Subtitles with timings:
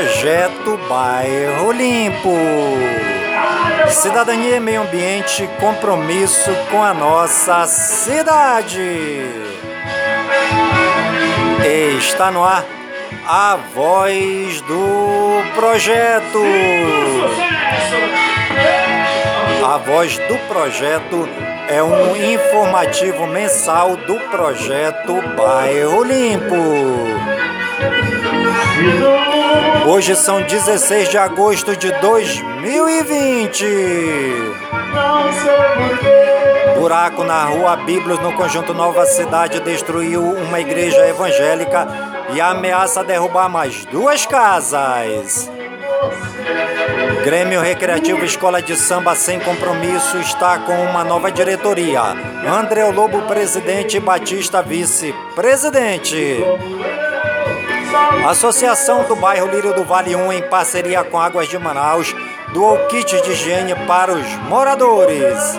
[0.00, 2.34] Projeto Bairro Limpo.
[3.90, 8.80] Cidadania e meio ambiente, compromisso com a nossa cidade.
[11.98, 12.64] Está no ar
[13.28, 16.42] a voz do projeto.
[19.62, 21.28] A voz do projeto
[21.68, 27.10] é um informativo mensal do projeto Bairro Limpo.
[29.90, 33.66] Hoje são 16 de agosto de 2020.
[36.78, 41.88] Buraco na rua Bíblios, no conjunto Nova Cidade, destruiu uma igreja evangélica
[42.32, 45.50] e ameaça derrubar mais duas casas.
[47.24, 52.00] Grêmio Recreativo Escola de Samba Sem Compromisso está com uma nova diretoria.
[52.48, 56.44] André Lobo, presidente, Batista, vice-presidente.
[58.28, 62.14] Associação do Bairro Lírio do Vale 1, em parceria com Águas de Manaus,
[62.52, 65.58] doou kits de higiene para os moradores.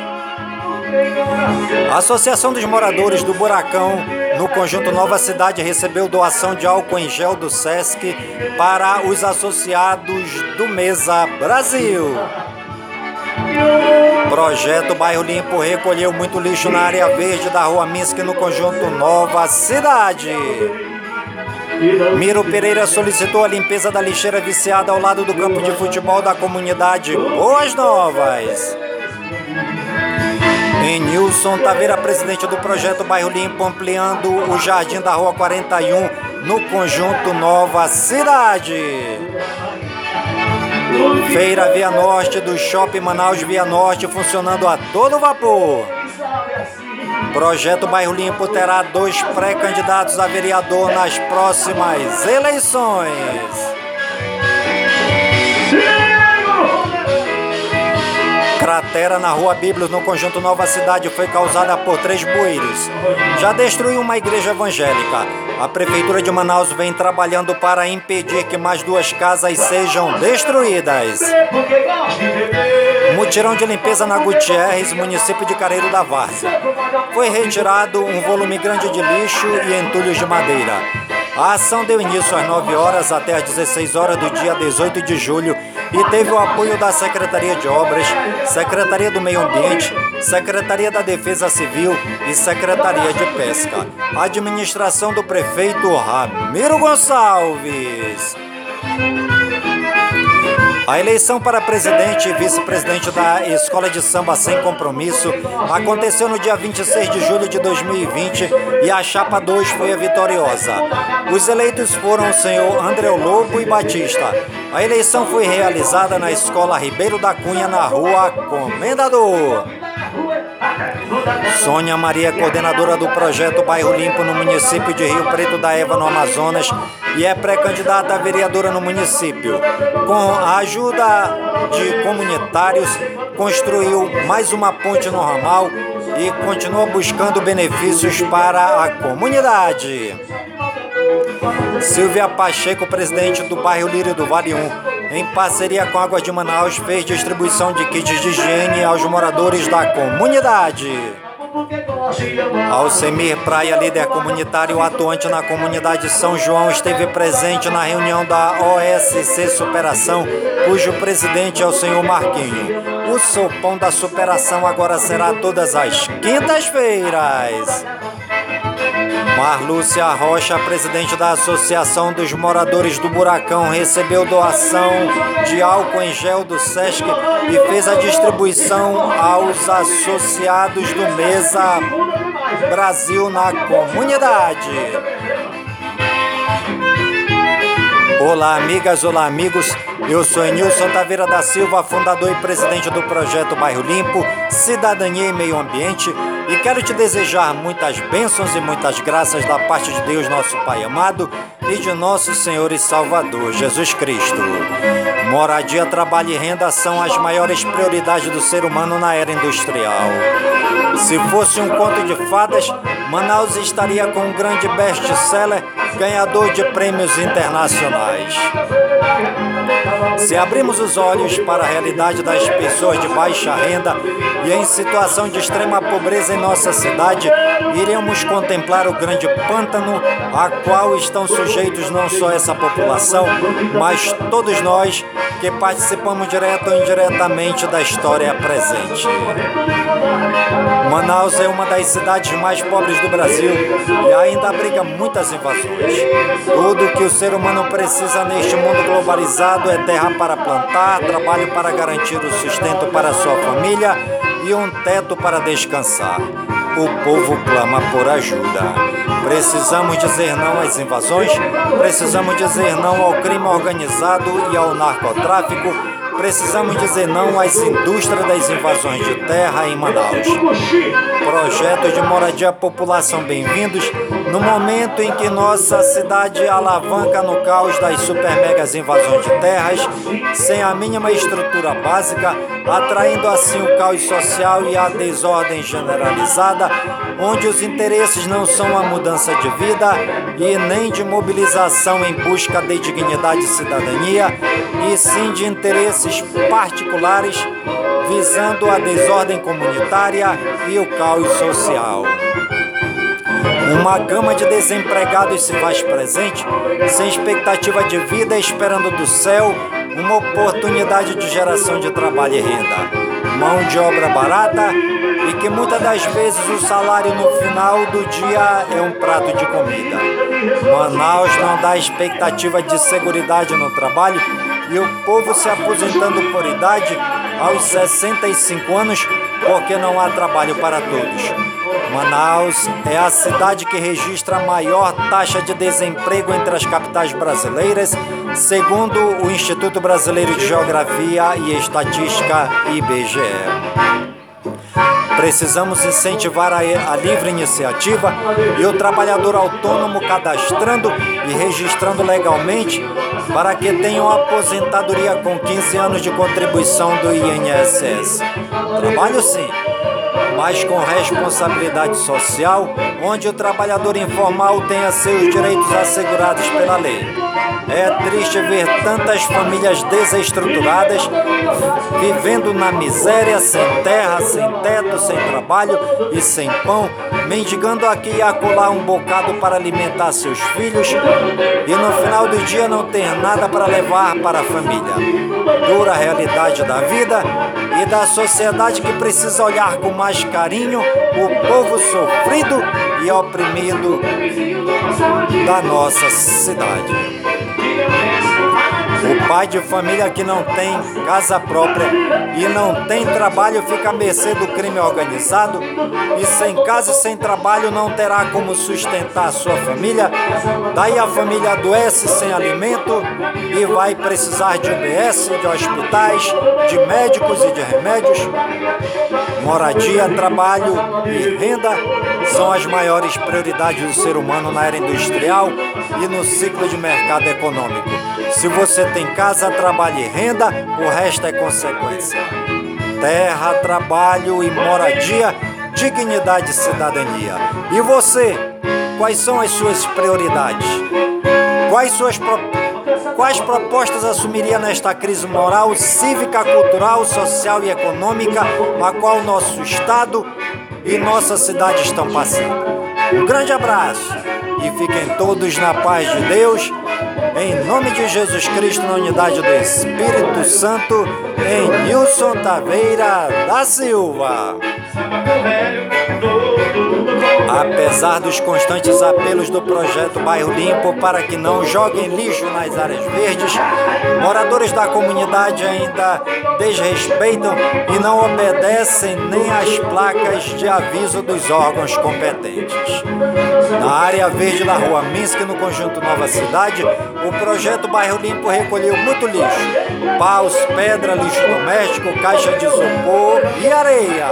[1.91, 4.03] A Associação dos Moradores do Buracão,
[4.37, 8.15] no conjunto Nova Cidade, recebeu doação de álcool em gel do SESC
[8.57, 12.15] para os associados do Mesa Brasil.
[14.29, 19.47] Projeto Bairro Limpo recolheu muito lixo na área verde da Rua Minsk, no conjunto Nova
[19.47, 20.29] Cidade.
[22.15, 26.35] Miro Pereira solicitou a limpeza da lixeira viciada ao lado do campo de futebol da
[26.35, 28.77] comunidade Boas Novas.
[30.85, 36.09] Em Nilson Taveira, presidente do projeto Bairro Limpo, ampliando o jardim da Rua 41
[36.45, 38.79] no conjunto Nova Cidade.
[41.33, 45.87] Feira Via Norte do Shopping Manaus Via Norte funcionando a todo vapor.
[47.33, 53.71] Projeto Bairro Limpo terá dois pré-candidatos a vereador nas próximas eleições.
[58.59, 62.89] Cratera na Rua Bíblios, no conjunto Nova Cidade, foi causada por três bueiros.
[63.39, 65.25] Já destruiu uma igreja evangélica.
[65.59, 71.21] A Prefeitura de Manaus vem trabalhando para impedir que mais duas casas sejam destruídas.
[73.21, 76.59] Mutirão de limpeza na Gutierrez, município de Careiro da Várzea.
[77.13, 80.81] Foi retirado um volume grande de lixo e entulhos de madeira.
[81.37, 85.17] A ação deu início às 9 horas até às 16 horas do dia 18 de
[85.17, 85.55] julho
[85.93, 88.07] e teve o apoio da Secretaria de Obras,
[88.47, 91.95] Secretaria do Meio Ambiente, Secretaria da Defesa Civil
[92.27, 93.87] e Secretaria de Pesca.
[94.17, 98.35] Administração do prefeito Ramiro Gonçalves.
[100.91, 105.29] A eleição para presidente e vice-presidente da Escola de Samba Sem Compromisso
[105.73, 108.49] aconteceu no dia 26 de julho de 2020
[108.83, 110.75] e a chapa 2 foi a vitoriosa.
[111.31, 114.35] Os eleitos foram o senhor André Lobo e Batista.
[114.73, 119.63] A eleição foi realizada na Escola Ribeiro da Cunha, na rua Comendador.
[121.63, 126.07] Sônia Maria, coordenadora do projeto Bairro Limpo no município de Rio Preto da Eva, no
[126.07, 126.69] Amazonas,
[127.15, 129.59] e é pré-candidata a vereadora no município.
[130.07, 131.37] Com a ajuda
[131.71, 132.89] de comunitários,
[133.37, 135.69] construiu mais uma ponte no ramal
[136.17, 140.15] e continua buscando benefícios para a comunidade.
[141.81, 146.77] Silvia Pacheco, presidente do bairro Lírio do Vale 1, em parceria com Águas de Manaus,
[146.77, 150.89] fez distribuição de kits de higiene aos moradores da comunidade.
[152.71, 159.49] Alcemir Praia, líder comunitário atuante na comunidade São João, esteve presente na reunião da OSC
[159.49, 160.25] Superação,
[160.65, 163.11] cujo presidente é o senhor Marquinho.
[163.13, 167.83] O sopão da superação agora será todas as quintas-feiras.
[169.37, 174.91] Marlúcia Rocha, presidente da Associação dos Moradores do Buracão, recebeu doação
[175.47, 177.03] de álcool em gel do SESC
[177.49, 181.79] e fez a distribuição aos associados do Mesa
[182.69, 184.69] Brasil na comunidade.
[188.31, 189.67] Olá, amigas, olá, amigos.
[190.07, 195.33] Eu sou Nilson Taveira da Silva, fundador e presidente do projeto Bairro Limpo, Cidadania e
[195.33, 196.09] Meio Ambiente,
[196.47, 200.81] e quero te desejar muitas bênçãos e muitas graças da parte de Deus, nosso Pai
[200.81, 201.29] amado,
[201.71, 204.41] e de nosso Senhor e Salvador, Jesus Cristo.
[205.29, 210.01] Moradia, trabalho e renda são as maiores prioridades do ser humano na era industrial.
[210.97, 212.67] Se fosse um conto de fadas,
[213.09, 215.63] Manaus estaria com um grande best-seller,
[215.97, 218.35] ganhador de prêmios internacionais.
[220.17, 223.95] Se abrimos os olhos para a realidade das pessoas de baixa renda
[224.45, 227.29] e em situação de extrema pobreza em nossa cidade,
[227.75, 230.01] iremos contemplar o grande pântano
[230.33, 233.25] a qual estão sujeitos não só essa população,
[233.77, 235.05] mas todos nós
[235.41, 239.07] que participamos direto ou indiretamente da história presente.
[240.89, 243.49] Manaus é uma das cidades mais pobres do Brasil
[244.07, 245.97] e ainda abriga muitas invasões.
[246.45, 251.71] Tudo que o ser humano precisa neste mundo globalizado é terra para plantar, trabalho para
[251.71, 253.97] garantir o sustento para sua família
[254.45, 256.19] e um teto para descansar.
[256.21, 259.00] O povo clama por ajuda.
[259.23, 261.31] Precisamos dizer não às invasões,
[261.77, 265.73] precisamos dizer não ao crime organizado e ao narcotráfico.
[266.17, 270.27] Precisamos dizer não às indústrias das invasões de terra em Manaus.
[271.23, 273.91] Projetos de moradia à população bem-vindos
[274.31, 279.79] no momento em que nossa cidade alavanca no caos das super megas invasões de terras,
[280.33, 282.33] sem a mínima estrutura básica,
[282.65, 286.69] atraindo assim o caos social e a desordem generalizada,
[287.19, 289.91] onde os interesses não são a mudança de vida
[290.37, 294.27] e nem de mobilização em busca de dignidade e cidadania,
[294.89, 297.45] e sim de interesses particulares
[298.07, 300.27] visando a desordem comunitária
[300.69, 302.20] e o caos social.
[303.69, 306.45] Uma gama de desempregados se faz presente,
[306.89, 309.53] sem expectativa de vida, esperando do céu
[309.95, 312.75] uma oportunidade de geração de trabalho e renda.
[313.37, 318.65] Mão de obra barata e que muitas das vezes o salário no final do dia
[318.75, 319.97] é um prato de comida.
[320.71, 324.21] Manaus não dá expectativa de segurança no trabalho
[324.69, 326.97] e o povo se aposentando por idade
[327.39, 329.07] aos 65 anos
[329.45, 331.60] porque não há trabalho para todos.
[331.91, 337.91] Manaus é a cidade que registra a maior taxa de desemprego entre as capitais brasileiras,
[338.33, 343.19] segundo o Instituto Brasileiro de Geografia e Estatística IBGE.
[345.17, 348.13] Precisamos incentivar a, a, livre iniciativa
[348.57, 350.89] e o trabalhador autônomo cadastrando
[351.27, 352.81] e registrando legalmente
[353.33, 358.19] para que tenham aposentadoria com 15 anos de contribuição do INSS.
[358.79, 359.70] Trabalho sim
[360.41, 362.73] mas com responsabilidade social,
[363.03, 367.30] onde o trabalhador informal tenha seus direitos assegurados pela lei.
[367.69, 371.09] É triste ver tantas famílias desestruturadas
[371.99, 375.79] vivendo na miséria, sem terra, sem teto, sem trabalho
[376.11, 376.89] e sem pão,
[377.27, 380.89] mendigando aqui e acolá um bocado para alimentar seus filhos
[381.67, 384.93] e no final do dia não ter nada para levar para a família.
[385.67, 387.23] Dura realidade da vida
[387.81, 392.61] e da sociedade que precisa olhar com mais carinho o povo sofrido
[393.03, 393.99] e oprimido
[395.45, 397.21] da nossa cidade.
[399.03, 400.71] O pai de família que não tem
[401.05, 401.87] casa própria
[402.37, 405.59] e não tem trabalho fica à mercê do crime organizado
[406.19, 410.11] e sem casa e sem trabalho não terá como sustentar a sua família.
[410.75, 413.01] Daí a família adoece sem alimento
[413.59, 416.35] e vai precisar de UBS, de hospitais,
[416.69, 418.19] de médicos e de remédios.
[419.43, 420.75] Moradia, trabalho
[421.07, 421.71] e renda
[422.31, 425.49] são as maiores prioridades do ser humano na era industrial
[426.01, 427.89] e no ciclo de mercado econômico.
[428.31, 430.47] Se você tem casa, trabalho e renda,
[430.79, 432.19] o resto é consequência.
[432.99, 435.35] Terra, trabalho e moradia,
[435.73, 437.35] dignidade e cidadania.
[437.71, 438.35] E você,
[438.97, 440.67] quais são as suas prioridades?
[441.69, 442.19] Quais suas
[443.15, 450.25] Quais propostas assumiria nesta crise moral, cívica, cultural, social e econômica a qual nosso Estado
[450.85, 452.71] e nossa cidade estão passando?
[453.13, 454.09] Um grande abraço
[454.59, 456.71] e fiquem todos na paz de Deus
[457.39, 461.05] em nome de Jesus Cristo, na unidade do Espírito Santo,
[461.39, 464.57] em Nilson Taveira da Silva.
[467.51, 473.03] Apesar dos constantes apelos do projeto Bairro Limpo para que não joguem lixo nas áreas
[473.05, 473.53] verdes,
[474.21, 476.21] moradores da comunidade ainda
[476.57, 477.53] desrespeitam
[477.93, 483.03] e não obedecem nem às placas de aviso dos órgãos competentes.
[483.81, 488.95] Na área verde da Rua Minsk, no conjunto Nova Cidade, o projeto Bairro Limpo recolheu
[488.95, 494.27] muito lixo: paus, pedra, lixo doméstico, caixa de isopor e areia.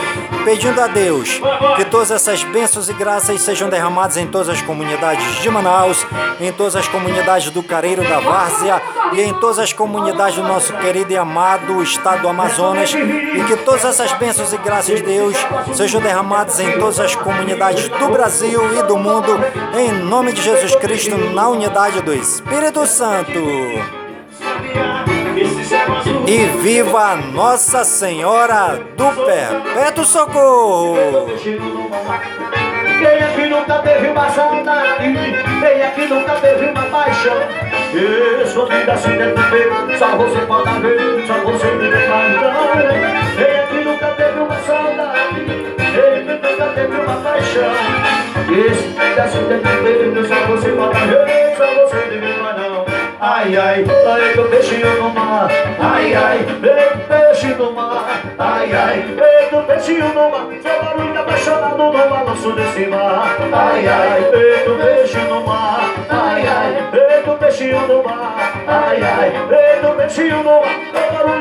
[0.45, 1.40] pedindo a Deus
[1.76, 6.06] que todas essas bênçãos e graças sejam derramadas em todas as comunidades de Manaus,
[6.40, 8.80] em todas as comunidades do Careiro da Várzea
[9.12, 13.56] e em todas as comunidades do nosso querido e amado estado do Amazonas, e que
[13.59, 15.37] todas essas bênçãos e graças de Deus
[15.75, 19.38] sejam derramadas em todas as comunidades do Brasil e do mundo,
[19.76, 23.40] em nome de Jesus Cristo, na unidade do Espírito Santo.
[26.26, 30.97] E viva Nossa Senhora do Perpétuo Socorro!
[32.99, 35.14] Quem aqui nunca teve uma saudade?
[35.61, 37.37] Quem aqui nunca teve uma paixão?
[37.95, 42.52] E sua vida se deve ver, só você pode ver, só você me então.
[43.37, 45.45] Quem aqui nunca teve uma saudade?
[45.76, 47.73] Quem aqui nunca teve uma paixão?
[48.49, 51.25] E sua vida se deve ver, só você pode ver,
[53.47, 55.49] Ai, ai, ai, peixinho no mar.
[55.79, 58.05] Ai, ai, ei, peixe no mar.
[58.37, 60.49] Ai, ai, ei, do peixinho no mar.
[60.61, 63.37] Seu barulho apaixonado no balanço desse mar.
[63.52, 65.95] Ai, ai, ei, peixe no mar.
[66.11, 68.35] Ai, ai, ei, peixinho no mar.
[68.67, 71.13] Ai, ai, ei, peixinho no mar.
[71.13, 71.37] Barulho